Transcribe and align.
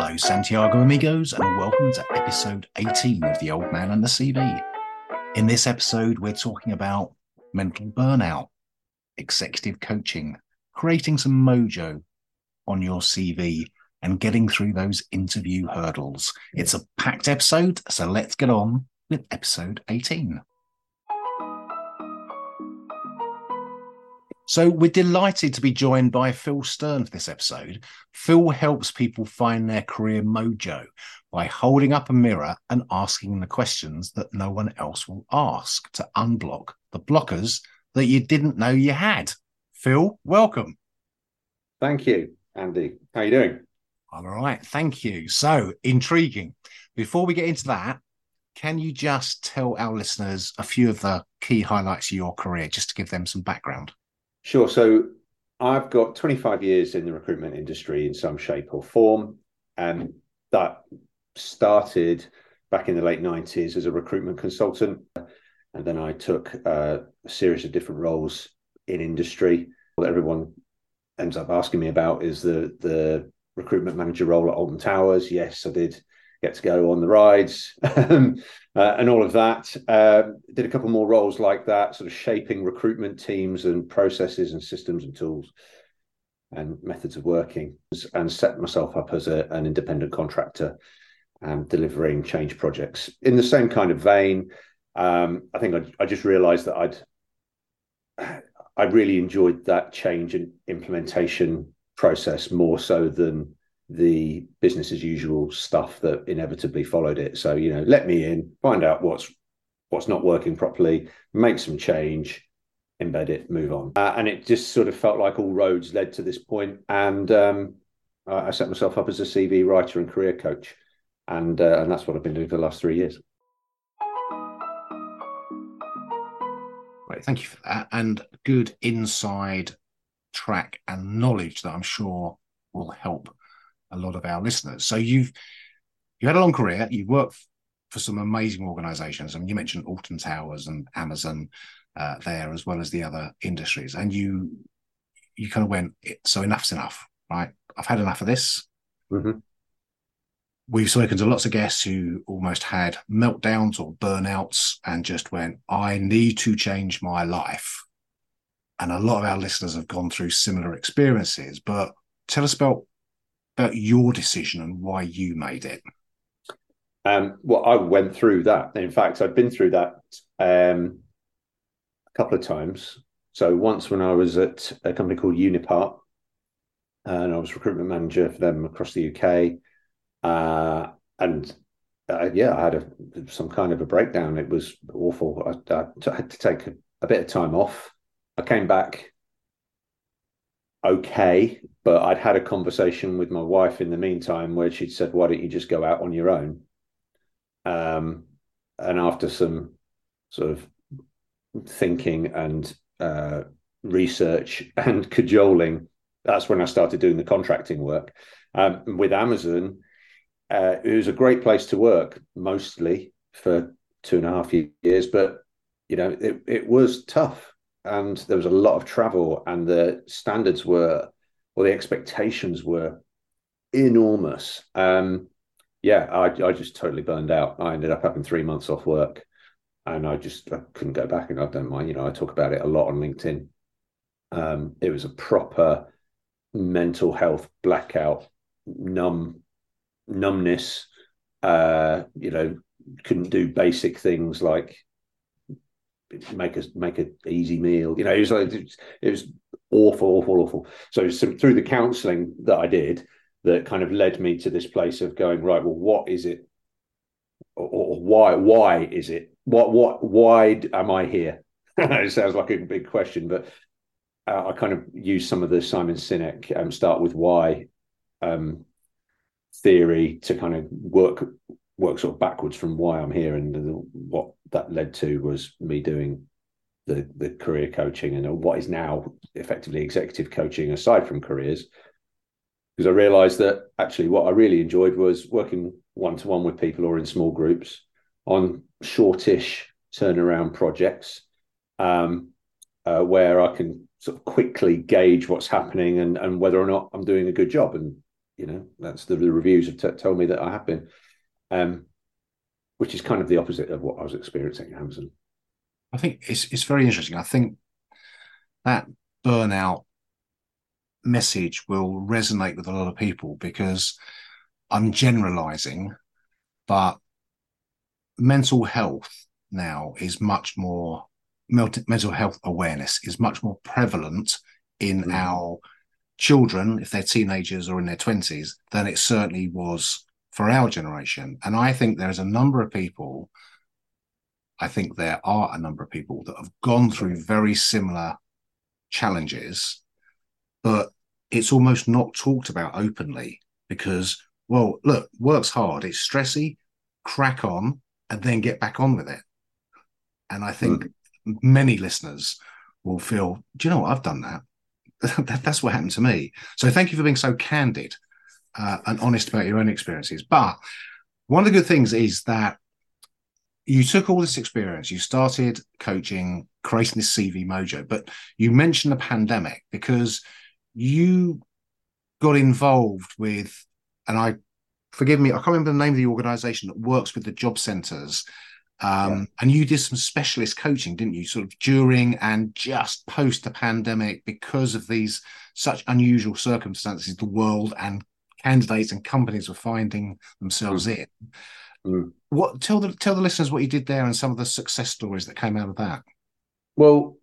Hello, 0.00 0.16
Santiago 0.16 0.80
amigos, 0.80 1.32
and 1.32 1.58
welcome 1.58 1.92
to 1.92 2.04
episode 2.14 2.68
18 2.76 3.24
of 3.24 3.36
The 3.40 3.50
Old 3.50 3.72
Man 3.72 3.90
and 3.90 4.00
the 4.00 4.06
CV. 4.06 4.62
In 5.34 5.44
this 5.48 5.66
episode, 5.66 6.20
we're 6.20 6.32
talking 6.32 6.72
about 6.72 7.14
mental 7.52 7.86
burnout, 7.86 8.46
executive 9.16 9.80
coaching, 9.80 10.36
creating 10.72 11.18
some 11.18 11.32
mojo 11.32 12.00
on 12.68 12.80
your 12.80 13.00
CV, 13.00 13.64
and 14.00 14.20
getting 14.20 14.48
through 14.48 14.72
those 14.72 15.02
interview 15.10 15.66
hurdles. 15.66 16.32
It's 16.54 16.74
a 16.74 16.86
packed 16.96 17.26
episode, 17.26 17.80
so 17.88 18.06
let's 18.06 18.36
get 18.36 18.50
on 18.50 18.86
with 19.10 19.24
episode 19.32 19.80
18. 19.88 20.40
So 24.48 24.70
we're 24.70 24.90
delighted 24.90 25.52
to 25.54 25.60
be 25.60 25.72
joined 25.72 26.10
by 26.10 26.32
Phil 26.32 26.62
Sterne 26.62 27.04
for 27.04 27.10
this 27.10 27.28
episode. 27.28 27.84
Phil 28.14 28.48
helps 28.48 28.90
people 28.90 29.26
find 29.26 29.68
their 29.68 29.82
career 29.82 30.22
mojo 30.22 30.86
by 31.30 31.44
holding 31.44 31.92
up 31.92 32.08
a 32.08 32.14
mirror 32.14 32.56
and 32.70 32.82
asking 32.90 33.40
the 33.40 33.46
questions 33.46 34.12
that 34.12 34.32
no 34.32 34.50
one 34.50 34.72
else 34.78 35.06
will 35.06 35.26
ask 35.30 35.92
to 35.92 36.08
unblock 36.16 36.72
the 36.92 36.98
blockers 36.98 37.60
that 37.92 38.06
you 38.06 38.26
didn't 38.26 38.56
know 38.56 38.70
you 38.70 38.92
had. 38.92 39.30
Phil, 39.74 40.18
welcome. 40.24 40.78
Thank 41.78 42.06
you, 42.06 42.32
Andy. 42.54 42.94
How 43.12 43.20
are 43.20 43.24
you 43.24 43.30
doing? 43.30 43.60
All 44.10 44.22
right, 44.22 44.64
thank 44.64 45.04
you. 45.04 45.28
So 45.28 45.74
intriguing. 45.84 46.54
Before 46.96 47.26
we 47.26 47.34
get 47.34 47.44
into 47.44 47.66
that, 47.66 47.98
can 48.54 48.78
you 48.78 48.92
just 48.92 49.44
tell 49.44 49.76
our 49.78 49.94
listeners 49.94 50.54
a 50.56 50.62
few 50.62 50.88
of 50.88 51.00
the 51.00 51.22
key 51.42 51.60
highlights 51.60 52.10
of 52.10 52.16
your 52.16 52.34
career 52.34 52.66
just 52.68 52.88
to 52.88 52.94
give 52.94 53.10
them 53.10 53.26
some 53.26 53.42
background? 53.42 53.92
Sure. 54.48 54.66
So 54.66 55.08
I've 55.60 55.90
got 55.90 56.16
25 56.16 56.62
years 56.62 56.94
in 56.94 57.04
the 57.04 57.12
recruitment 57.12 57.54
industry 57.54 58.06
in 58.06 58.14
some 58.14 58.38
shape 58.38 58.72
or 58.72 58.82
form. 58.82 59.36
And 59.76 60.14
that 60.52 60.84
started 61.36 62.24
back 62.70 62.88
in 62.88 62.96
the 62.96 63.02
late 63.02 63.20
90s 63.20 63.76
as 63.76 63.84
a 63.84 63.92
recruitment 63.92 64.38
consultant. 64.38 65.02
And 65.74 65.84
then 65.84 65.98
I 65.98 66.12
took 66.14 66.50
uh, 66.64 67.00
a 67.26 67.28
series 67.28 67.66
of 67.66 67.72
different 67.72 68.00
roles 68.00 68.48
in 68.86 69.02
industry. 69.02 69.68
What 69.96 70.08
everyone 70.08 70.54
ends 71.18 71.36
up 71.36 71.50
asking 71.50 71.80
me 71.80 71.88
about 71.88 72.22
is 72.22 72.40
the, 72.40 72.74
the 72.80 73.30
recruitment 73.54 73.98
manager 73.98 74.24
role 74.24 74.48
at 74.48 74.54
Alton 74.54 74.78
Towers. 74.78 75.30
Yes, 75.30 75.66
I 75.66 75.72
did 75.72 76.02
get 76.42 76.54
to 76.54 76.62
go 76.62 76.92
on 76.92 77.00
the 77.00 77.06
rides 77.06 77.74
um, 77.96 78.36
uh, 78.76 78.96
and 78.98 79.08
all 79.08 79.24
of 79.24 79.32
that. 79.32 79.74
Uh, 79.88 80.22
did 80.54 80.66
a 80.66 80.68
couple 80.68 80.88
more 80.88 81.06
roles 81.06 81.40
like 81.40 81.66
that, 81.66 81.94
sort 81.94 82.06
of 82.06 82.16
shaping 82.16 82.64
recruitment 82.64 83.18
teams 83.18 83.64
and 83.64 83.88
processes 83.88 84.52
and 84.52 84.62
systems 84.62 85.04
and 85.04 85.16
tools 85.16 85.52
and 86.52 86.78
methods 86.82 87.16
of 87.16 87.24
working, 87.24 87.76
and 88.14 88.30
set 88.30 88.58
myself 88.58 88.96
up 88.96 89.12
as 89.12 89.26
a, 89.28 89.46
an 89.50 89.66
independent 89.66 90.12
contractor 90.12 90.78
and 91.42 91.68
delivering 91.68 92.22
change 92.22 92.56
projects. 92.56 93.10
In 93.22 93.36
the 93.36 93.42
same 93.42 93.68
kind 93.68 93.90
of 93.90 93.98
vein, 93.98 94.50
um, 94.96 95.48
I 95.54 95.58
think 95.58 95.74
I, 95.74 96.02
I 96.02 96.06
just 96.06 96.24
realised 96.24 96.64
that 96.64 96.76
I'd 96.76 96.98
I 98.78 98.84
really 98.84 99.18
enjoyed 99.18 99.64
that 99.66 99.92
change 99.92 100.34
and 100.34 100.52
implementation 100.68 101.74
process 101.96 102.52
more 102.52 102.78
so 102.78 103.08
than 103.08 103.54
the 103.88 104.46
business 104.60 104.92
as 104.92 105.02
usual 105.02 105.50
stuff 105.50 106.00
that 106.00 106.28
inevitably 106.28 106.84
followed 106.84 107.18
it. 107.18 107.38
So, 107.38 107.56
you 107.56 107.72
know, 107.72 107.82
let 107.82 108.06
me 108.06 108.24
in, 108.24 108.52
find 108.62 108.84
out 108.84 109.02
what's 109.02 109.32
what's 109.88 110.08
not 110.08 110.24
working 110.24 110.54
properly, 110.54 111.08
make 111.32 111.58
some 111.58 111.78
change, 111.78 112.46
embed 113.02 113.30
it, 113.30 113.50
move 113.50 113.72
on. 113.72 113.92
Uh, 113.96 114.14
and 114.16 114.28
it 114.28 114.44
just 114.44 114.72
sort 114.72 114.88
of 114.88 114.94
felt 114.94 115.18
like 115.18 115.38
all 115.38 115.52
roads 115.52 115.94
led 115.94 116.12
to 116.14 116.22
this 116.22 116.38
point. 116.38 116.80
And 116.88 117.30
um, 117.30 117.74
I 118.26 118.50
set 118.50 118.68
myself 118.68 118.98
up 118.98 119.08
as 119.08 119.20
a 119.20 119.24
CV 119.24 119.66
writer 119.66 120.00
and 120.00 120.10
career 120.10 120.36
coach, 120.36 120.74
and 121.26 121.60
uh, 121.60 121.80
and 121.80 121.90
that's 121.90 122.06
what 122.06 122.16
I've 122.16 122.22
been 122.22 122.34
doing 122.34 122.48
for 122.48 122.56
the 122.56 122.62
last 122.62 122.80
three 122.80 122.96
years. 122.96 123.18
Right, 127.08 127.24
thank 127.24 127.40
you 127.40 127.46
for 127.46 127.58
that, 127.64 127.88
and 127.92 128.20
good 128.44 128.76
inside 128.82 129.74
track 130.34 130.80
and 130.86 131.18
knowledge 131.18 131.62
that 131.62 131.70
I'm 131.70 131.82
sure 131.82 132.36
will 132.74 132.90
help 132.90 133.34
a 133.90 133.96
lot 133.96 134.16
of 134.16 134.24
our 134.24 134.42
listeners. 134.42 134.84
So 134.84 134.96
you've 134.96 135.32
you 136.20 136.28
had 136.28 136.36
a 136.36 136.40
long 136.40 136.52
career. 136.52 136.88
You've 136.90 137.08
worked 137.08 137.36
for 137.90 137.98
some 138.00 138.18
amazing 138.18 138.66
organisations. 138.66 139.34
I 139.34 139.38
mean, 139.38 139.48
you 139.48 139.54
mentioned 139.54 139.86
Alton 139.86 140.18
Towers 140.18 140.66
and 140.66 140.88
Amazon 140.94 141.48
uh, 141.96 142.16
there, 142.24 142.52
as 142.52 142.66
well 142.66 142.80
as 142.80 142.90
the 142.90 143.02
other 143.02 143.32
industries. 143.42 143.94
And 143.94 144.12
you 144.12 144.50
you 145.36 145.48
kind 145.48 145.64
of 145.64 145.70
went, 145.70 145.94
so 146.26 146.42
enough's 146.42 146.72
enough, 146.72 147.06
right? 147.30 147.50
I've 147.76 147.86
had 147.86 148.00
enough 148.00 148.20
of 148.20 148.26
this. 148.26 148.66
Mm-hmm. 149.10 149.38
We've 150.68 150.90
spoken 150.90 151.16
to 151.16 151.26
lots 151.26 151.46
of 151.46 151.52
guests 151.52 151.82
who 151.82 152.22
almost 152.26 152.64
had 152.64 152.98
meltdowns 153.10 153.80
or 153.80 153.94
burnouts 153.94 154.78
and 154.84 155.04
just 155.04 155.32
went, 155.32 155.58
I 155.68 155.98
need 155.98 156.38
to 156.38 156.56
change 156.56 157.00
my 157.00 157.22
life. 157.22 157.84
And 158.80 158.92
a 158.92 158.98
lot 158.98 159.20
of 159.20 159.24
our 159.24 159.38
listeners 159.38 159.76
have 159.76 159.88
gone 159.88 160.10
through 160.10 160.30
similar 160.30 160.74
experiences. 160.74 161.60
But 161.60 161.92
tell 162.26 162.44
us 162.44 162.54
about 162.54 162.82
about 163.58 163.74
your 163.74 164.12
decision 164.12 164.62
and 164.62 164.80
why 164.80 165.02
you 165.02 165.34
made 165.34 165.64
it. 165.64 165.82
Um, 167.04 167.38
well, 167.42 167.64
I 167.64 167.74
went 167.76 168.14
through 168.14 168.44
that. 168.44 168.76
In 168.76 168.90
fact, 168.90 169.20
I've 169.20 169.34
been 169.34 169.50
through 169.50 169.70
that 169.70 169.94
um, 170.38 171.00
a 172.06 172.10
couple 172.16 172.38
of 172.38 172.44
times. 172.44 172.98
So 173.32 173.54
once 173.56 173.90
when 173.90 174.00
I 174.00 174.12
was 174.12 174.36
at 174.36 174.72
a 174.84 174.92
company 174.92 175.18
called 175.18 175.36
Unipart, 175.36 175.98
and 177.04 177.34
I 177.34 177.38
was 177.38 177.54
recruitment 177.54 177.88
manager 177.88 178.30
for 178.30 178.38
them 178.38 178.64
across 178.64 178.92
the 178.92 179.08
UK, 179.08 179.58
uh, 180.22 180.92
and 181.18 181.52
uh, 182.08 182.30
yeah, 182.32 182.54
I 182.54 182.60
had 182.60 182.74
a, 182.74 183.30
some 183.30 183.48
kind 183.48 183.72
of 183.72 183.80
a 183.80 183.86
breakdown. 183.86 184.38
It 184.38 184.48
was 184.48 184.76
awful. 184.92 185.42
I, 185.46 185.74
I 185.74 186.14
had 186.14 186.30
to 186.30 186.38
take 186.38 186.66
a, 186.66 186.74
a 187.02 187.06
bit 187.06 187.20
of 187.20 187.26
time 187.26 187.54
off. 187.54 187.92
I 188.36 188.42
came 188.42 188.66
back 188.66 189.12
okay. 190.84 191.60
But 191.88 192.02
I'd 192.02 192.18
had 192.18 192.36
a 192.36 192.40
conversation 192.42 193.16
with 193.16 193.30
my 193.30 193.40
wife 193.40 193.80
in 193.80 193.88
the 193.88 193.96
meantime 193.96 194.54
where 194.54 194.70
she'd 194.70 194.92
said, 194.92 195.14
"Why 195.14 195.26
don't 195.26 195.42
you 195.42 195.48
just 195.48 195.70
go 195.70 195.82
out 195.82 196.02
on 196.02 196.12
your 196.12 196.28
own?" 196.28 196.64
Um, 197.64 198.24
and 198.78 198.98
after 199.00 199.30
some 199.30 199.70
sort 200.28 200.50
of 200.50 200.68
thinking 201.66 202.26
and 202.26 202.76
uh, 203.00 203.44
research 203.82 204.70
and 204.76 205.10
cajoling, 205.10 205.88
that's 206.26 206.46
when 206.46 206.60
I 206.60 206.66
started 206.66 207.00
doing 207.00 207.16
the 207.16 207.24
contracting 207.24 207.78
work 207.78 208.14
um, 208.54 208.98
with 208.98 209.14
Amazon. 209.14 209.78
Uh, 210.50 210.76
it 210.84 210.94
was 210.94 211.08
a 211.08 211.12
great 211.22 211.42
place 211.42 211.64
to 211.68 211.78
work, 211.78 212.20
mostly 212.36 213.14
for 213.32 213.74
two 214.02 214.18
and 214.18 214.26
a 214.26 214.30
half 214.30 214.52
years, 214.52 215.06
but 215.06 215.38
you 215.88 215.96
know 215.96 216.14
it 216.20 216.42
it 216.46 216.68
was 216.68 217.06
tough 217.06 217.54
and 217.86 218.18
there 218.28 218.36
was 218.36 218.44
a 218.44 218.50
lot 218.50 218.76
of 218.76 218.84
travel, 218.84 219.42
and 219.46 219.66
the 219.66 220.02
standards 220.06 220.66
were, 220.66 221.08
or 221.58 221.64
the 221.64 221.72
expectations 221.72 222.62
were, 222.62 223.02
enormous. 223.72 224.62
Um, 224.76 225.26
yeah, 225.82 226.04
I, 226.04 226.26
I 226.26 226.52
just 226.52 226.76
totally 226.76 227.02
burned 227.02 227.32
out. 227.32 227.56
I 227.58 227.74
ended 227.74 227.90
up 227.90 228.04
having 228.04 228.22
three 228.22 228.44
months 228.44 228.70
off 228.70 228.86
work, 228.86 229.24
and 229.84 230.06
I 230.06 230.18
just 230.18 230.52
I 230.52 230.60
couldn't 230.72 230.92
go 230.92 231.08
back. 231.08 231.30
And 231.30 231.40
I 231.40 231.46
don't 231.46 231.68
mind, 231.68 231.88
you 231.88 231.94
know, 231.94 232.06
I 232.06 232.10
talk 232.10 232.30
about 232.30 232.52
it 232.52 232.62
a 232.62 232.66
lot 232.66 232.86
on 232.86 233.00
LinkedIn. 233.00 233.48
Um, 234.30 234.76
it 234.80 234.90
was 234.90 235.04
a 235.04 235.08
proper 235.08 235.92
mental 236.54 237.12
health 237.12 237.48
blackout, 237.64 238.28
numb, 238.64 239.40
numbness. 240.06 240.86
Uh, 241.42 242.04
you 242.14 242.30
know, 242.30 242.56
couldn't 243.02 243.30
do 243.30 243.48
basic 243.48 243.98
things 243.98 244.40
like 244.40 244.76
make 246.32 246.56
a 246.56 246.62
make 246.76 246.98
an 246.98 247.16
easy 247.26 247.58
meal. 247.58 247.96
You 247.98 248.04
know, 248.04 248.14
it 248.14 248.20
was 248.20 248.30
like 248.30 248.52
it 248.52 249.10
was 249.10 249.26
awful, 249.70 250.08
awful, 250.08 250.40
awful. 250.40 250.66
So 250.90 251.10
through 251.10 251.54
the 251.54 251.62
counselling 251.62 252.34
that 252.44 252.58
I 252.58 252.66
did, 252.66 253.06
that 253.44 253.66
kind 253.66 253.82
of 253.82 253.92
led 253.92 254.20
me 254.20 254.38
to 254.38 254.50
this 254.50 254.66
place 254.66 255.00
of 255.00 255.16
going 255.16 255.42
right. 255.42 255.62
Well, 255.62 255.74
what 255.74 256.08
is 256.08 256.26
it, 256.26 256.46
or, 257.56 257.66
or 257.66 258.00
why? 258.00 258.34
Why 258.34 258.84
is 258.84 259.10
it? 259.10 259.32
What? 259.44 259.72
What? 259.72 260.02
Why 260.04 260.60
am 260.72 260.90
I 260.90 261.06
here? 261.06 261.42
it 261.78 262.12
sounds 262.12 262.34
like 262.34 262.50
a 262.50 262.56
big 262.56 262.90
question, 262.90 263.28
but 263.28 263.46
uh, 264.26 264.48
I 264.48 264.52
kind 264.52 264.72
of 264.72 264.84
use 264.92 265.28
some 265.28 265.42
of 265.42 265.50
the 265.50 265.62
Simon 265.62 265.96
Sinek 265.96 266.54
um, 266.58 266.72
start 266.72 267.00
with 267.00 267.14
why 267.14 267.66
um, 268.20 268.64
theory 269.62 270.18
to 270.22 270.34
kind 270.34 270.56
of 270.56 270.66
work 270.70 271.24
work 271.76 271.98
sort 272.00 272.14
of 272.14 272.20
backwards 272.20 272.56
from 272.56 272.76
why 272.76 273.00
I'm 273.00 273.12
here, 273.12 273.36
and 273.36 273.54
the, 273.54 273.82
what 273.92 274.32
that 274.50 274.72
led 274.72 274.94
to 274.94 275.18
was 275.18 275.54
me 275.60 275.80
doing 275.80 276.27
the 276.88 277.08
the 277.16 277.30
career 277.30 277.70
coaching 277.70 278.16
and 278.16 278.42
what 278.42 278.58
is 278.58 278.68
now 278.68 279.12
effectively 279.34 279.82
executive 279.82 280.30
coaching 280.30 280.72
aside 280.72 281.06
from 281.06 281.20
careers. 281.20 281.66
Because 282.76 282.88
I 282.88 282.94
realised 282.94 283.38
that 283.38 283.70
actually 283.78 284.08
what 284.08 284.26
I 284.26 284.30
really 284.30 284.60
enjoyed 284.60 284.96
was 284.96 285.28
working 285.28 285.72
one 285.94 286.16
to 286.16 286.28
one 286.28 286.44
with 286.44 286.60
people 286.60 286.84
or 286.84 286.98
in 286.98 287.06
small 287.06 287.32
groups 287.32 287.84
on 288.24 288.62
shortish 288.82 289.68
turnaround 289.94 290.54
projects, 290.54 291.22
um, 291.78 292.30
uh, 292.84 293.00
where 293.00 293.40
I 293.40 293.56
can 293.56 293.88
sort 293.98 294.16
of 294.16 294.24
quickly 294.24 294.76
gauge 294.76 295.28
what's 295.28 295.48
happening 295.48 295.98
and 296.00 296.18
and 296.18 296.40
whether 296.40 296.60
or 296.60 296.66
not 296.66 296.90
I'm 296.92 297.04
doing 297.04 297.28
a 297.28 297.32
good 297.32 297.50
job 297.50 297.74
and 297.74 297.96
you 298.38 298.46
know, 298.46 298.66
that's 298.78 299.04
the, 299.04 299.16
the 299.16 299.30
reviews 299.30 299.66
have 299.66 299.76
t- 299.76 300.00
told 300.00 300.16
me 300.16 300.26
that 300.26 300.40
I 300.40 300.52
have 300.52 300.64
been, 300.64 300.88
um, 301.50 301.86
which 302.78 302.94
is 302.94 303.00
kind 303.00 303.20
of 303.20 303.28
the 303.28 303.36
opposite 303.36 303.70
of 303.70 303.82
what 303.82 303.98
I 303.98 304.04
was 304.04 304.14
experiencing 304.14 304.72
at 304.72 304.80
Amazon. 304.80 305.10
I 305.92 305.96
think 305.96 306.24
it's 306.28 306.52
it's 306.52 306.64
very 306.64 306.86
interesting. 306.86 307.16
I 307.16 307.22
think 307.22 307.56
that 308.64 308.86
burnout 309.24 309.84
message 311.04 311.64
will 311.68 312.06
resonate 312.06 312.56
with 312.56 312.66
a 312.66 312.72
lot 312.72 312.88
of 312.88 312.96
people 312.96 313.36
because 313.36 313.98
I'm 314.70 314.92
generalizing, 314.92 315.94
but 316.66 316.98
mental 318.18 318.64
health 318.64 319.26
now 319.50 319.94
is 319.98 320.20
much 320.20 320.54
more 320.56 321.06
mental 321.48 322.10
health 322.10 322.38
awareness 322.44 323.00
is 323.04 323.18
much 323.18 323.42
more 323.42 323.58
prevalent 323.62 324.38
in 324.80 325.04
mm. 325.04 325.12
our 325.12 325.58
children 326.18 326.78
if 326.80 326.90
they're 326.90 327.02
teenagers 327.02 327.68
or 327.68 327.78
in 327.78 327.86
their 327.86 327.96
20s 327.96 328.50
than 328.72 328.86
it 328.86 328.98
certainly 328.98 329.48
was 329.48 330.04
for 330.32 330.50
our 330.50 330.68
generation 330.68 331.38
and 331.44 331.56
i 331.56 331.72
think 331.72 331.96
there's 331.96 332.18
a 332.18 332.24
number 332.24 332.60
of 332.60 332.70
people 332.70 333.30
i 334.60 334.68
think 334.68 334.96
there 334.96 335.20
are 335.24 335.50
a 335.54 335.58
number 335.58 335.82
of 335.82 335.90
people 335.90 336.22
that 336.24 336.36
have 336.36 336.50
gone 336.62 336.90
through 336.90 337.22
very 337.24 337.54
similar 337.54 338.14
challenges 338.90 339.82
but 340.62 340.90
it's 341.30 341.52
almost 341.52 341.88
not 341.88 342.14
talked 342.14 342.48
about 342.48 342.74
openly 342.74 343.40
because 343.68 344.22
well 344.48 344.78
look 344.84 345.08
work's 345.18 345.50
hard 345.50 345.84
it's 345.84 346.06
stressy 346.06 346.56
crack 347.04 347.44
on 347.44 347.80
and 348.10 348.22
then 348.22 348.40
get 348.40 348.60
back 348.60 348.80
on 348.80 348.96
with 348.96 349.08
it 349.08 349.20
and 350.30 350.44
i 350.44 350.52
think 350.52 350.84
mm 350.84 350.92
many 351.42 351.76
listeners 351.76 352.38
will 352.84 352.98
feel, 352.98 353.42
do 353.56 353.68
you 353.68 353.74
know 353.74 353.80
what? 353.80 353.92
I've 353.92 354.02
done 354.02 354.22
that. 354.22 354.42
that 355.26 355.42
that's 355.42 355.62
what 355.62 355.72
happened 355.72 355.92
to 355.92 356.00
me. 356.00 356.32
So 356.56 356.70
thank 356.70 356.90
you 356.90 356.96
for 356.96 357.04
being 357.04 357.16
so 357.16 357.34
candid 357.34 357.94
uh, 358.58 358.78
and 358.86 358.98
honest 359.00 359.28
about 359.28 359.46
your 359.46 359.58
own 359.58 359.68
experiences. 359.68 360.22
But 360.22 360.56
one 361.26 361.46
of 361.46 361.52
the 361.52 361.58
good 361.58 361.66
things 361.66 361.92
is 361.92 362.22
that 362.22 362.58
you 363.68 363.84
took 363.84 364.08
all 364.08 364.20
this 364.20 364.38
experience, 364.38 364.90
you 364.90 364.98
started 364.98 365.60
coaching, 365.78 366.48
creating 366.62 366.94
this 366.96 367.14
CV 367.14 367.46
mojo, 367.46 367.86
but 367.86 368.08
you 368.36 368.50
mentioned 368.50 368.92
the 368.92 368.96
pandemic 368.96 369.64
because 369.70 370.22
you 370.74 371.40
got 372.20 372.36
involved 372.36 373.12
with, 373.18 373.64
and 374.06 374.18
I 374.18 374.36
forgive 374.92 375.20
me, 375.20 375.30
I 375.30 375.34
can't 375.34 375.48
remember 375.48 375.72
the 375.72 375.78
name 375.78 375.92
of 375.92 375.96
the 375.96 376.06
organization 376.06 376.68
that 376.68 376.78
works 376.78 377.14
with 377.14 377.24
the 377.24 377.32
job 377.32 377.58
centers 377.58 378.24
um, 378.80 379.10
yeah. 379.10 379.24
And 379.40 379.52
you 379.52 379.64
did 379.64 379.78
some 379.78 379.98
specialist 379.98 380.56
coaching, 380.56 380.94
didn't 380.94 381.14
you? 381.14 381.26
Sort 381.26 381.44
of 381.44 381.58
during 381.58 382.16
and 382.16 382.54
just 382.54 383.06
post 383.06 383.44
the 383.44 383.50
pandemic 383.50 384.24
because 384.24 384.74
of 384.74 384.86
these 384.86 385.20
such 385.54 385.82
unusual 385.88 386.36
circumstances 386.36 387.16
the 387.16 387.24
world 387.24 387.74
and 387.78 388.04
candidates 388.42 388.92
and 388.92 389.04
companies 389.04 389.48
were 389.48 389.54
finding 389.54 390.18
themselves 390.40 390.86
mm. 390.86 390.98
in. 390.98 391.06
Mm. 391.86 392.12
What 392.30 392.60
tell 392.60 392.80
the 392.80 392.92
tell 392.92 393.14
the 393.14 393.20
listeners 393.20 393.50
what 393.50 393.62
you 393.62 393.68
did 393.68 393.86
there 393.86 394.04
and 394.04 394.14
some 394.14 394.30
of 394.30 394.36
the 394.36 394.44
success 394.44 394.90
stories 394.90 395.26
that 395.26 395.36
came 395.36 395.56
out 395.56 395.68
of 395.68 395.76
that. 395.76 396.02
Well, 396.76 397.16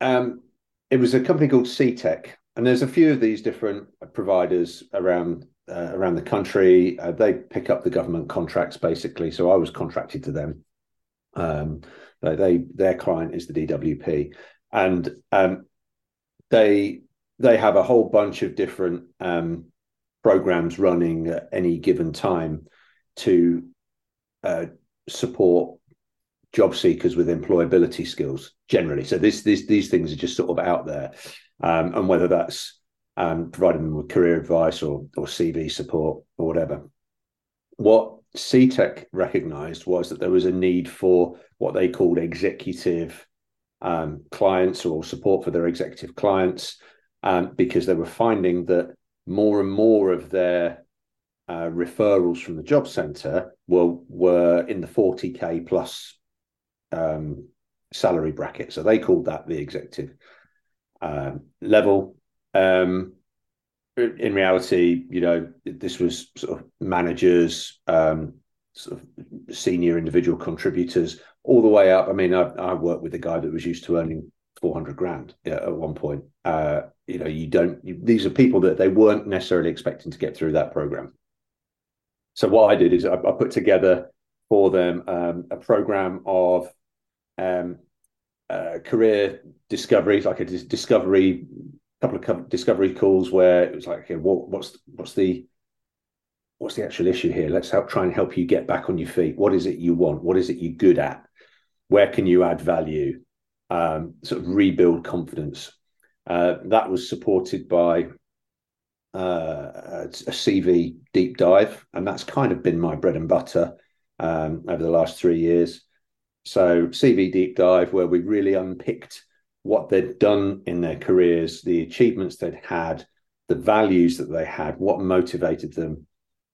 um, 0.00 0.42
it 0.90 0.98
was 0.98 1.14
a 1.14 1.20
company 1.20 1.48
called 1.48 1.66
Seetec, 1.66 2.28
and 2.56 2.66
there's 2.66 2.82
a 2.82 2.88
few 2.88 3.10
of 3.12 3.20
these 3.20 3.42
different 3.42 3.88
providers 4.12 4.84
around 4.92 5.46
uh, 5.68 5.90
around 5.92 6.14
the 6.14 6.22
country. 6.22 6.98
Uh, 6.98 7.12
they 7.12 7.32
pick 7.32 7.70
up 7.70 7.82
the 7.82 7.90
government 7.90 8.28
contracts 8.28 8.76
basically. 8.76 9.30
So 9.30 9.50
I 9.50 9.56
was 9.56 9.70
contracted 9.70 10.24
to 10.24 10.32
them. 10.32 10.64
Um, 11.34 11.80
they, 12.22 12.36
they 12.36 12.64
their 12.74 12.94
client 12.94 13.34
is 13.34 13.46
the 13.46 13.66
DWP, 13.66 14.34
and 14.72 15.10
um, 15.32 15.66
they 16.50 17.02
they 17.38 17.56
have 17.56 17.76
a 17.76 17.82
whole 17.82 18.08
bunch 18.08 18.42
of 18.42 18.54
different 18.54 19.04
um, 19.20 19.66
programs 20.24 20.78
running 20.78 21.28
at 21.28 21.48
any 21.52 21.78
given 21.78 22.12
time 22.12 22.66
to 23.14 23.62
uh, 24.42 24.66
support 25.08 25.78
job 26.52 26.74
seekers 26.74 27.14
with 27.14 27.28
employability 27.28 28.06
skills 28.06 28.52
generally. 28.68 29.04
So 29.04 29.18
this, 29.18 29.42
this 29.42 29.66
these 29.66 29.90
things 29.90 30.12
are 30.12 30.16
just 30.16 30.36
sort 30.36 30.50
of 30.50 30.64
out 30.64 30.86
there, 30.86 31.12
um, 31.62 31.94
and 31.94 32.08
whether 32.08 32.26
that's 32.26 32.80
um, 33.16 33.50
providing 33.50 33.82
them 33.82 33.94
with 33.94 34.08
career 34.08 34.40
advice 34.40 34.82
or 34.82 35.06
or 35.16 35.26
CV 35.26 35.70
support 35.70 36.24
or 36.38 36.46
whatever. 36.46 36.88
What 37.76 38.16
Seetec 38.36 39.04
recognised 39.12 39.86
was 39.86 40.08
that 40.08 40.20
there 40.20 40.30
was 40.30 40.46
a 40.46 40.50
need 40.50 40.88
for 40.88 41.38
what 41.58 41.74
they 41.74 41.88
called 41.88 42.18
executive 42.18 43.26
um, 43.82 44.22
clients 44.30 44.86
or 44.86 45.04
support 45.04 45.44
for 45.44 45.50
their 45.50 45.66
executive 45.66 46.14
clients, 46.14 46.78
um, 47.22 47.52
because 47.54 47.84
they 47.84 47.94
were 47.94 48.06
finding 48.06 48.64
that 48.66 48.94
more 49.26 49.60
and 49.60 49.70
more 49.70 50.12
of 50.12 50.30
their 50.30 50.84
uh, 51.48 51.68
referrals 51.68 52.42
from 52.42 52.56
the 52.56 52.62
job 52.62 52.88
centre 52.88 53.52
were 53.66 53.96
were 54.08 54.66
in 54.66 54.80
the 54.80 54.86
40k 54.86 55.66
plus 55.66 56.18
um, 56.92 57.48
salary 57.92 58.32
bracket. 58.32 58.72
So 58.72 58.82
they 58.82 58.98
called 58.98 59.26
that 59.26 59.46
the 59.46 59.58
executive 59.58 60.14
um, 61.00 61.42
level. 61.60 62.16
Um, 62.54 63.14
in 63.96 64.34
reality, 64.34 65.04
you 65.08 65.20
know, 65.20 65.52
this 65.64 65.98
was 65.98 66.30
sort 66.36 66.60
of 66.60 66.66
managers, 66.80 67.78
um, 67.86 68.34
sort 68.72 69.00
of 69.00 69.56
senior 69.56 69.98
individual 69.98 70.36
contributors, 70.36 71.20
all 71.44 71.62
the 71.62 71.68
way 71.68 71.92
up. 71.92 72.08
I 72.08 72.12
mean, 72.12 72.34
I, 72.34 72.42
I 72.42 72.74
worked 72.74 73.02
with 73.02 73.14
a 73.14 73.18
guy 73.18 73.38
that 73.38 73.52
was 73.52 73.64
used 73.64 73.84
to 73.84 73.98
earning 73.98 74.32
400 74.60 74.96
grand 74.96 75.34
at 75.44 75.72
one 75.72 75.94
point. 75.94 76.24
Uh, 76.44 76.82
you 77.06 77.18
know, 77.18 77.26
you 77.26 77.46
don't, 77.46 77.84
you, 77.84 77.98
these 78.02 78.26
are 78.26 78.30
people 78.30 78.60
that 78.60 78.78
they 78.78 78.88
weren't 78.88 79.26
necessarily 79.26 79.70
expecting 79.70 80.12
to 80.12 80.18
get 80.18 80.36
through 80.36 80.52
that 80.52 80.72
program. 80.72 81.12
So 82.34 82.48
what 82.48 82.70
I 82.70 82.76
did 82.76 82.92
is 82.92 83.04
I, 83.04 83.14
I 83.14 83.32
put 83.38 83.50
together 83.50 84.10
for 84.48 84.70
them 84.70 85.04
um, 85.06 85.46
a 85.50 85.56
program 85.56 86.22
of 86.26 86.68
um, 87.38 87.78
uh, 88.50 88.78
career 88.84 89.42
discoveries, 89.68 90.26
like 90.26 90.40
a 90.40 90.44
discovery 90.44 91.46
couple 92.00 92.34
of 92.34 92.48
discovery 92.48 92.92
calls 92.92 93.30
where 93.30 93.64
it 93.64 93.74
was 93.74 93.86
like, 93.86 94.00
okay, 94.00 94.16
what, 94.16 94.48
what's 94.48 94.78
what's 94.94 95.14
the 95.14 95.46
what's 96.58 96.76
the 96.76 96.84
actual 96.84 97.06
issue 97.06 97.32
here? 97.32 97.48
Let's 97.48 97.70
help 97.70 97.88
try 97.88 98.04
and 98.04 98.12
help 98.12 98.36
you 98.36 98.44
get 98.46 98.66
back 98.66 98.88
on 98.88 98.98
your 98.98 99.08
feet. 99.08 99.36
What 99.36 99.54
is 99.54 99.66
it 99.66 99.78
you 99.78 99.94
want? 99.94 100.22
What 100.22 100.36
is 100.36 100.50
it 100.50 100.58
you're 100.58 100.72
good 100.72 100.98
at? 100.98 101.24
Where 101.88 102.10
can 102.10 102.26
you 102.26 102.44
add 102.44 102.60
value? 102.60 103.20
Um, 103.74 104.14
sort 104.22 104.42
of 104.42 104.48
rebuild 104.48 105.02
confidence. 105.02 105.72
Uh, 106.28 106.58
that 106.66 106.88
was 106.88 107.08
supported 107.08 107.68
by 107.68 108.04
uh, 109.14 110.06
a 110.06 110.30
CV 110.30 110.94
deep 111.12 111.38
dive, 111.38 111.84
and 111.92 112.06
that's 112.06 112.22
kind 112.22 112.52
of 112.52 112.62
been 112.62 112.78
my 112.78 112.94
bread 112.94 113.16
and 113.16 113.28
butter 113.28 113.74
um, 114.20 114.62
over 114.68 114.80
the 114.80 114.90
last 114.90 115.18
three 115.18 115.40
years. 115.40 115.82
So 116.44 116.86
CV 116.86 117.32
deep 117.32 117.56
dive, 117.56 117.92
where 117.92 118.06
we 118.06 118.20
really 118.20 118.54
unpicked 118.54 119.24
what 119.64 119.88
they'd 119.88 120.20
done 120.20 120.62
in 120.66 120.80
their 120.80 121.00
careers, 121.00 121.62
the 121.62 121.82
achievements 121.82 122.36
they'd 122.36 122.60
had, 122.62 123.04
the 123.48 123.56
values 123.56 124.18
that 124.18 124.30
they 124.30 124.44
had, 124.44 124.78
what 124.78 125.00
motivated 125.00 125.72
them, 125.72 126.06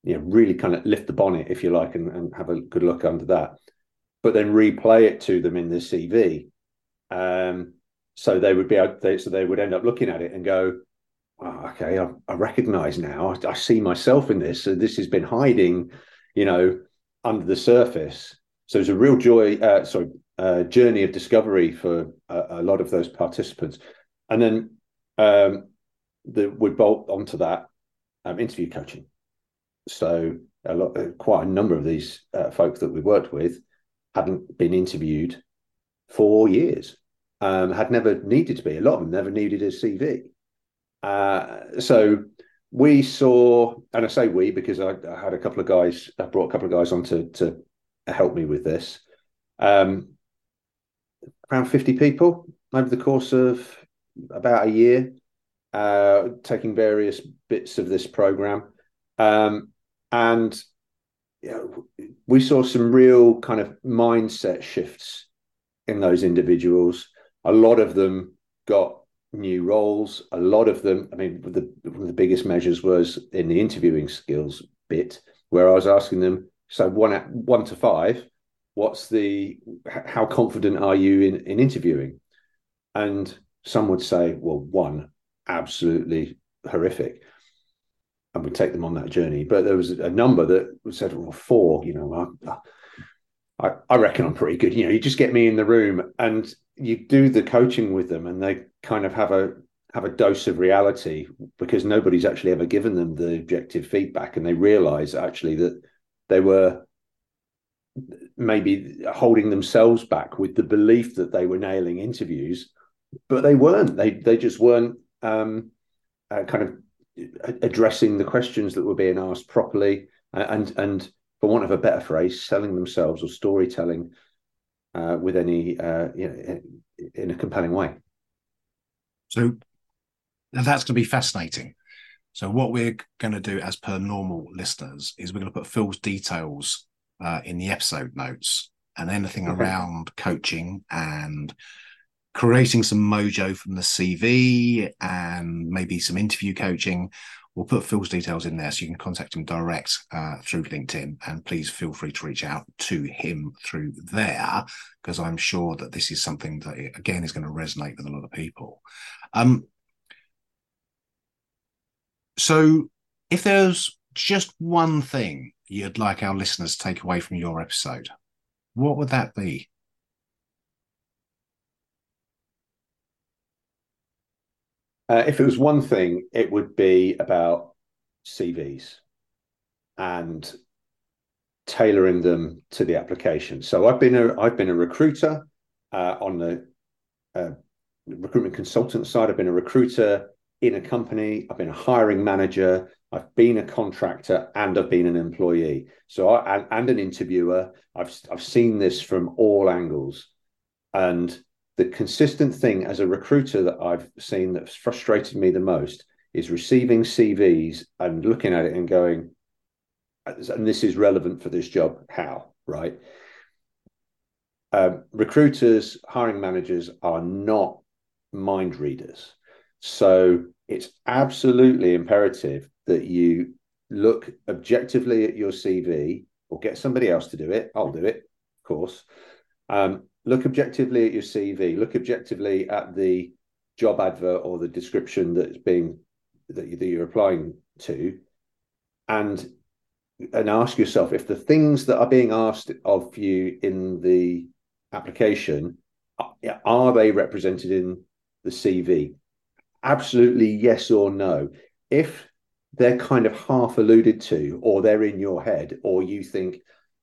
you 0.04 0.14
know, 0.14 0.24
really 0.24 0.54
kind 0.54 0.74
of 0.74 0.86
lift 0.86 1.06
the 1.06 1.12
bonnet, 1.12 1.48
if 1.50 1.62
you 1.62 1.68
like, 1.68 1.96
and, 1.96 2.10
and 2.12 2.34
have 2.34 2.48
a 2.48 2.62
good 2.62 2.82
look 2.82 3.04
under 3.04 3.26
that. 3.26 3.58
But 4.22 4.32
then 4.32 4.54
replay 4.54 5.02
it 5.02 5.20
to 5.22 5.42
them 5.42 5.58
in 5.58 5.68
the 5.68 5.76
CV. 5.76 6.46
Um, 7.10 7.74
so 8.14 8.38
they 8.38 8.54
would 8.54 8.68
be 8.68 8.78
they, 9.02 9.18
so 9.18 9.30
they 9.30 9.44
would 9.44 9.58
end 9.58 9.74
up 9.74 9.84
looking 9.84 10.08
at 10.08 10.22
it 10.22 10.32
and 10.32 10.44
go, 10.44 10.80
oh, 11.40 11.70
okay, 11.70 11.98
I, 11.98 12.08
I 12.28 12.34
recognize 12.34 12.98
now, 12.98 13.34
I, 13.34 13.48
I, 13.48 13.54
see 13.54 13.80
myself 13.80 14.30
in 14.30 14.38
this. 14.38 14.62
So 14.62 14.74
this 14.74 14.96
has 14.96 15.06
been 15.06 15.22
hiding, 15.22 15.90
you 16.34 16.44
know, 16.44 16.80
under 17.24 17.44
the 17.44 17.56
surface. 17.56 18.36
So 18.66 18.78
it's 18.78 18.88
a 18.88 18.94
real 18.94 19.16
joy, 19.16 19.56
uh, 19.56 19.84
sorry, 19.84 20.10
uh, 20.38 20.64
journey 20.64 21.02
of 21.02 21.12
discovery 21.12 21.72
for 21.72 22.12
a, 22.28 22.42
a, 22.50 22.62
lot 22.62 22.80
of 22.80 22.90
those 22.90 23.08
participants. 23.08 23.78
And 24.28 24.40
then 24.40 24.70
um, 25.18 25.68
the, 26.24 26.48
we 26.48 26.70
bolt 26.70 27.06
onto 27.08 27.38
that 27.38 27.66
um, 28.24 28.38
interview 28.38 28.70
coaching. 28.70 29.06
So 29.88 30.36
a 30.64 30.74
lot, 30.74 30.96
uh, 30.96 31.10
quite 31.18 31.46
a 31.46 31.50
number 31.50 31.74
of 31.74 31.84
these 31.84 32.22
uh, 32.32 32.50
folks 32.50 32.80
that 32.80 32.92
we 32.92 33.00
worked 33.00 33.32
with 33.32 33.58
hadn't 34.14 34.56
been 34.56 34.74
interviewed 34.74 35.42
for 36.10 36.48
years, 36.48 36.96
um, 37.40 37.72
had 37.72 37.90
never 37.90 38.22
needed 38.22 38.58
to 38.58 38.62
be. 38.62 38.76
A 38.76 38.80
lot 38.80 38.94
of 38.94 39.00
them 39.00 39.10
never 39.10 39.30
needed 39.30 39.62
a 39.62 39.68
CV. 39.68 40.22
Uh, 41.02 41.80
so 41.80 42.24
we 42.70 43.02
saw, 43.02 43.74
and 43.92 44.04
I 44.04 44.08
say 44.08 44.28
we 44.28 44.50
because 44.50 44.80
I, 44.80 44.90
I, 44.90 45.20
had 45.20 45.34
a 45.34 45.38
couple 45.38 45.60
of 45.60 45.66
guys, 45.66 46.10
I 46.18 46.24
brought 46.24 46.48
a 46.48 46.52
couple 46.52 46.66
of 46.66 46.72
guys 46.72 46.92
on 46.92 47.02
to, 47.04 47.28
to 47.30 47.56
help 48.06 48.34
me 48.34 48.44
with 48.44 48.64
this. 48.64 49.00
Um, 49.58 50.10
around 51.50 51.66
50 51.66 51.94
people 51.94 52.46
over 52.72 52.88
the 52.88 53.02
course 53.02 53.32
of 53.32 53.76
about 54.30 54.68
a 54.68 54.70
year, 54.70 55.14
uh, 55.72 56.28
taking 56.42 56.74
various 56.74 57.20
bits 57.48 57.78
of 57.78 57.88
this 57.88 58.06
program. 58.06 58.64
Um, 59.18 59.68
and 60.12 60.60
you 61.42 61.50
know, 61.50 62.06
we 62.26 62.40
saw 62.40 62.62
some 62.62 62.92
real 62.94 63.40
kind 63.40 63.60
of 63.60 63.76
mindset 63.84 64.62
shifts 64.62 65.26
in 65.90 66.00
those 66.00 66.22
individuals. 66.22 67.08
A 67.44 67.52
lot 67.52 67.80
of 67.80 67.94
them 67.94 68.34
got 68.66 69.00
new 69.32 69.62
roles. 69.62 70.22
A 70.32 70.38
lot 70.38 70.68
of 70.68 70.82
them, 70.82 71.08
I 71.12 71.16
mean, 71.16 71.40
the, 71.42 71.72
one 71.82 72.02
of 72.02 72.06
the 72.06 72.12
biggest 72.12 72.44
measures 72.44 72.82
was 72.82 73.18
in 73.32 73.48
the 73.48 73.60
interviewing 73.60 74.08
skills 74.08 74.62
bit, 74.88 75.20
where 75.50 75.68
I 75.68 75.74
was 75.74 75.86
asking 75.86 76.20
them, 76.20 76.48
so 76.68 76.88
one 76.88 77.12
at 77.12 77.30
one 77.30 77.64
to 77.66 77.76
five, 77.76 78.24
what's 78.74 79.08
the 79.08 79.58
how 80.06 80.26
confident 80.26 80.78
are 80.78 80.94
you 80.94 81.22
in, 81.22 81.46
in 81.46 81.60
interviewing? 81.60 82.20
And 82.94 83.36
some 83.64 83.88
would 83.88 84.02
say, 84.02 84.34
well, 84.38 84.58
one, 84.58 85.10
absolutely 85.48 86.38
horrific. 86.68 87.22
And 88.34 88.44
we 88.44 88.50
take 88.50 88.72
them 88.72 88.84
on 88.84 88.94
that 88.94 89.10
journey. 89.10 89.44
But 89.44 89.64
there 89.64 89.76
was 89.76 89.90
a 89.90 90.08
number 90.08 90.46
that 90.46 90.78
said, 90.92 91.12
well, 91.12 91.32
four, 91.32 91.84
you 91.84 91.94
know, 91.94 92.34
I, 92.46 92.56
I 93.60 93.96
reckon 93.96 94.26
I'm 94.26 94.34
pretty 94.34 94.56
good. 94.56 94.74
You 94.74 94.84
know, 94.84 94.90
you 94.90 95.00
just 95.00 95.18
get 95.18 95.32
me 95.32 95.46
in 95.46 95.56
the 95.56 95.64
room 95.64 96.12
and 96.18 96.52
you 96.76 97.06
do 97.06 97.28
the 97.28 97.42
coaching 97.42 97.92
with 97.92 98.08
them 98.08 98.26
and 98.26 98.42
they 98.42 98.62
kind 98.82 99.04
of 99.04 99.12
have 99.12 99.32
a 99.32 99.52
have 99.92 100.04
a 100.04 100.08
dose 100.08 100.46
of 100.46 100.58
reality 100.58 101.26
because 101.58 101.84
nobody's 101.84 102.24
actually 102.24 102.52
ever 102.52 102.64
given 102.64 102.94
them 102.94 103.16
the 103.16 103.34
objective 103.34 103.86
feedback 103.86 104.36
and 104.36 104.46
they 104.46 104.54
realize 104.54 105.14
actually 105.14 105.56
that 105.56 105.80
they 106.28 106.40
were 106.40 106.86
maybe 108.36 108.98
holding 109.12 109.50
themselves 109.50 110.04
back 110.04 110.38
with 110.38 110.54
the 110.54 110.62
belief 110.62 111.16
that 111.16 111.32
they 111.32 111.44
were 111.44 111.58
nailing 111.58 111.98
interviews 111.98 112.70
but 113.28 113.42
they 113.42 113.56
weren't 113.56 113.96
they 113.96 114.10
they 114.10 114.36
just 114.36 114.60
weren't 114.60 114.96
um, 115.22 115.72
uh, 116.30 116.44
kind 116.44 116.62
of 116.62 116.76
addressing 117.62 118.16
the 118.16 118.24
questions 118.24 118.74
that 118.74 118.84
were 118.84 118.94
being 118.94 119.18
asked 119.18 119.48
properly 119.48 120.06
and 120.32 120.72
and 120.78 121.10
for 121.40 121.48
want 121.48 121.64
of 121.64 121.70
a 121.70 121.78
better 121.78 122.00
phrase 122.00 122.42
selling 122.42 122.74
themselves 122.74 123.22
or 123.22 123.28
storytelling 123.28 124.10
uh, 124.94 125.16
with 125.20 125.36
any 125.36 125.78
uh, 125.78 126.08
you 126.14 126.28
know 126.28 126.60
in 127.14 127.30
a 127.30 127.34
compelling 127.34 127.72
way 127.72 127.94
so 129.28 129.56
that's 130.52 130.84
going 130.84 130.86
to 130.86 130.92
be 130.94 131.04
fascinating. 131.04 131.74
So 132.32 132.50
what 132.50 132.72
we're 132.72 132.96
going 133.18 133.32
to 133.32 133.40
do, 133.40 133.58
as 133.58 133.76
per 133.76 133.98
normal 133.98 134.46
listeners, 134.52 135.14
is 135.18 135.32
we're 135.32 135.40
going 135.40 135.52
to 135.52 135.58
put 135.58 135.66
Phil's 135.66 135.98
details 135.98 136.86
uh, 137.22 137.40
in 137.44 137.58
the 137.58 137.70
episode 137.70 138.16
notes 138.16 138.70
and 138.96 139.10
anything 139.10 139.48
okay. 139.48 139.60
around 139.60 140.14
coaching 140.16 140.84
and 140.90 141.54
creating 142.34 142.82
some 142.82 142.98
mojo 142.98 143.56
from 143.56 143.74
the 143.74 143.82
CV 143.82 144.90
and 145.00 145.68
maybe 145.68 145.98
some 145.98 146.16
interview 146.16 146.54
coaching. 146.54 147.10
We'll 147.60 147.66
put 147.66 147.84
Phil's 147.84 148.08
details 148.08 148.46
in 148.46 148.56
there 148.56 148.70
so 148.70 148.80
you 148.80 148.86
can 148.86 148.96
contact 148.96 149.36
him 149.36 149.44
direct 149.44 149.94
uh, 150.12 150.36
through 150.42 150.62
LinkedIn. 150.62 151.18
And 151.26 151.44
please 151.44 151.68
feel 151.68 151.92
free 151.92 152.10
to 152.10 152.26
reach 152.26 152.42
out 152.42 152.64
to 152.78 153.02
him 153.02 153.52
through 153.62 153.92
there 154.04 154.64
because 155.02 155.20
I'm 155.20 155.36
sure 155.36 155.76
that 155.76 155.92
this 155.92 156.10
is 156.10 156.22
something 156.22 156.60
that, 156.60 156.78
again, 156.96 157.22
is 157.22 157.32
going 157.32 157.46
to 157.46 157.52
resonate 157.52 157.98
with 157.98 158.06
a 158.06 158.10
lot 158.10 158.24
of 158.24 158.30
people. 158.30 158.80
Um, 159.34 159.66
so, 162.38 162.88
if 163.28 163.42
there's 163.42 163.94
just 164.14 164.54
one 164.56 165.02
thing 165.02 165.52
you'd 165.68 165.98
like 165.98 166.22
our 166.22 166.34
listeners 166.34 166.76
to 166.76 166.82
take 166.82 167.02
away 167.02 167.20
from 167.20 167.36
your 167.36 167.60
episode, 167.60 168.08
what 168.72 168.96
would 168.96 169.10
that 169.10 169.34
be? 169.34 169.68
Uh, 175.10 175.24
if 175.26 175.40
it 175.40 175.44
was 175.44 175.58
one 175.58 175.82
thing, 175.82 176.28
it 176.32 176.52
would 176.52 176.76
be 176.76 177.16
about 177.18 177.72
CVs 178.24 178.94
and 179.98 180.54
tailoring 181.66 182.20
them 182.20 182.62
to 182.70 182.84
the 182.84 182.94
application. 182.94 183.60
So 183.60 183.88
I've 183.88 183.98
been 183.98 184.14
a 184.14 184.40
I've 184.40 184.56
been 184.56 184.68
a 184.68 184.74
recruiter 184.74 185.48
uh, 185.92 186.14
on 186.20 186.38
the 186.38 186.68
uh, 187.34 187.50
recruitment 188.06 188.54
consultant 188.54 189.04
side. 189.08 189.30
I've 189.30 189.36
been 189.36 189.48
a 189.48 189.52
recruiter 189.52 190.30
in 190.60 190.76
a 190.76 190.80
company, 190.80 191.48
I've 191.50 191.58
been 191.58 191.70
a 191.70 191.72
hiring 191.72 192.22
manager, 192.22 192.92
I've 193.10 193.34
been 193.34 193.58
a 193.58 193.64
contractor, 193.64 194.52
and 194.54 194.78
I've 194.78 194.90
been 194.90 195.06
an 195.06 195.16
employee. 195.16 195.88
So 196.06 196.28
I 196.28 196.54
and, 196.54 196.66
and 196.70 196.90
an 196.90 196.98
interviewer. 197.00 197.72
I've 197.96 198.16
I've 198.30 198.44
seen 198.44 198.78
this 198.78 199.02
from 199.02 199.34
all 199.38 199.68
angles, 199.70 200.28
and 200.94 201.36
the 201.80 201.86
consistent 201.86 202.54
thing 202.54 202.84
as 202.84 203.00
a 203.00 203.06
recruiter 203.06 203.62
that 203.62 203.80
I've 203.80 204.06
seen 204.18 204.52
that's 204.52 204.74
frustrated 204.74 205.38
me 205.38 205.50
the 205.50 205.60
most 205.60 206.04
is 206.34 206.50
receiving 206.50 207.04
CVs 207.04 207.86
and 207.98 208.22
looking 208.22 208.52
at 208.52 208.66
it 208.66 208.74
and 208.74 208.86
going, 208.86 209.30
and 210.26 210.66
this 210.66 210.84
is 210.84 210.98
relevant 210.98 211.42
for 211.42 211.48
this 211.48 211.66
job. 211.66 212.00
How 212.10 212.50
right? 212.66 212.98
Um, 214.72 215.04
recruiters, 215.12 215.96
hiring 216.06 216.38
managers 216.38 216.90
are 217.00 217.22
not 217.22 217.78
mind 218.30 218.76
readers. 218.76 219.32
So 219.80 220.44
it's 220.68 220.90
absolutely 221.06 221.94
imperative 221.94 222.68
that 222.88 223.04
you 223.04 223.54
look 223.88 224.30
objectively 224.50 225.24
at 225.24 225.34
your 225.34 225.50
CV 225.50 226.26
or 226.50 226.60
get 226.60 226.76
somebody 226.76 227.08
else 227.08 227.28
to 227.28 227.38
do 227.38 227.50
it. 227.50 227.72
I'll 227.74 227.90
do 227.90 228.04
it, 228.04 228.16
of 228.16 228.68
course. 228.68 229.02
Um, 229.70 230.09
look 230.24 230.46
objectively 230.46 231.06
at 231.06 231.12
your 231.12 231.22
CV. 231.22 231.78
Look 231.78 231.96
objectively 231.96 232.68
at 232.68 232.94
the 232.94 233.32
job 233.78 234.00
advert 234.00 234.42
or 234.44 234.58
the 234.58 234.68
description 234.68 235.34
that's 235.34 235.58
being 235.58 235.98
that, 236.48 236.68
you, 236.68 236.76
that 236.76 236.86
you're 236.86 237.04
applying 237.04 237.54
to, 237.80 238.18
and 239.08 239.50
and 240.34 240.50
ask 240.50 240.76
yourself 240.76 241.14
if 241.14 241.26
the 241.26 241.34
things 241.34 241.86
that 241.86 241.98
are 241.98 242.08
being 242.08 242.30
asked 242.30 242.70
of 242.84 243.16
you 243.16 243.58
in 243.62 244.02
the 244.02 244.46
application 244.92 245.78
are 246.66 246.92
they 246.92 247.10
represented 247.10 247.70
in 247.70 248.02
the 248.44 248.50
CV? 248.50 249.14
absolutely 249.82 250.50
yes 250.50 250.90
or 250.90 251.10
no. 251.10 251.50
If 251.90 252.28
they're 252.74 252.98
kind 252.98 253.26
of 253.26 253.38
half 253.46 253.78
alluded 253.78 254.20
to, 254.22 254.60
or 254.62 254.82
they're 254.82 255.02
in 255.02 255.18
your 255.18 255.42
head, 255.42 255.78
or 255.82 256.02
you 256.02 256.22
think, 256.22 256.58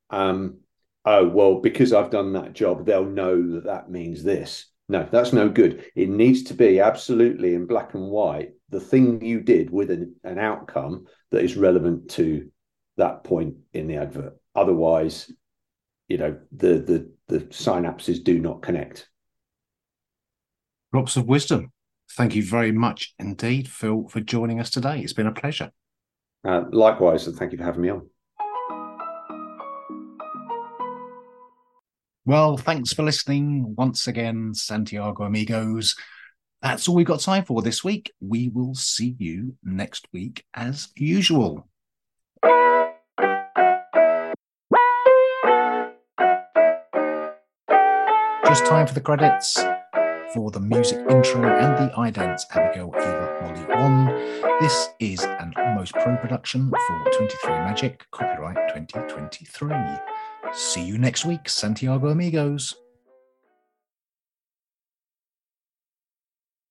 um, 0.09 0.59
oh, 1.06 1.27
well, 1.27 1.62
because 1.62 1.94
I've 1.94 2.10
done 2.10 2.34
that 2.34 2.54
job, 2.54 2.86
they'll 2.86 3.06
know 3.06 3.54
that 3.54 3.66
that 3.66 3.89
means 3.89 4.24
this. 4.24 4.66
No, 4.89 5.08
that's 5.12 5.34
no 5.34 5.50
good. 5.50 5.86
It 5.96 6.10
needs 6.10 6.44
to 6.44 6.54
be 6.54 6.80
absolutely 6.80 7.54
in 7.54 7.66
black 7.66 7.94
and 7.94 8.10
white 8.10 8.51
the 8.70 8.80
thing 8.80 9.24
you 9.24 9.42
did 9.42 9.70
with 9.70 9.92
an, 9.92 10.16
an 10.24 10.39
outcome 10.39 11.06
that 11.32 11.44
is 11.44 11.58
relevant 11.58 12.10
to 12.12 12.50
that 12.98 13.24
point 13.24 13.56
in 13.74 13.88
the 13.88 13.98
advert. 13.98 14.38
Otherwise, 14.56 15.32
you 16.08 16.18
know, 16.18 16.38
the 16.51 16.80
the 16.80 17.12
the 17.27 17.39
synapses 17.48 18.24
do 18.24 18.39
not 18.39 18.62
connect. 18.62 19.10
Drops 20.94 21.18
of 21.18 21.27
wisdom. 21.27 21.72
Thank 22.12 22.36
you 22.36 22.44
very 22.44 22.72
much 22.72 23.13
indeed, 23.20 23.68
Phil, 23.68 24.08
for 24.08 24.22
joining 24.22 24.60
us 24.60 24.70
today. 24.70 25.01
It's 25.01 25.13
been 25.13 25.27
a 25.27 25.34
pleasure. 25.34 25.72
Uh, 26.46 26.63
likewise, 26.72 27.27
and 27.27 27.36
thank 27.36 27.51
you 27.51 27.58
for 27.58 27.66
having 27.66 27.82
me 27.82 27.89
on. 27.89 28.10
Well, 32.27 32.57
thanks 32.57 32.91
for 32.91 33.03
listening 33.03 33.74
once 33.77 34.05
again, 34.05 34.53
Santiago 34.53 35.24
amigos. 35.24 35.96
That's 36.62 36.86
all 36.89 36.96
we've 36.96 37.07
got 37.07 37.22
time 37.22 37.46
for 37.46 37.62
this 37.62 37.86
week. 37.86 38.12
We 38.19 38.50
will 38.50 38.75
see 38.75 39.15
you 39.17 39.55
next 39.63 40.10
week 40.12 40.43
as 40.53 40.89
usual. 40.98 41.69
Just 48.43 48.65
time 48.65 48.88
for 48.88 48.93
the 48.93 49.01
credits 49.01 49.57
for 50.34 50.51
the 50.51 50.60
music 50.60 51.00
intro 51.10 51.43
and 51.43 51.77
the 51.77 51.93
idents 51.96 52.43
Abigail 52.51 52.91
Eva 52.96 53.39
Molly 53.41 53.65
1. 53.75 54.60
This 54.60 54.89
is 55.00 55.24
an 55.24 55.53
Almost 55.57 55.93
Pro 55.93 56.17
production 56.17 56.69
for 56.69 57.12
23 57.12 57.51
Magic, 57.51 58.05
copyright 58.12 58.57
2023. 58.74 59.75
See 60.53 60.84
you 60.84 60.98
next 60.98 61.25
week, 61.25 61.48
Santiago 61.48 62.07
Amigos. 62.10 62.75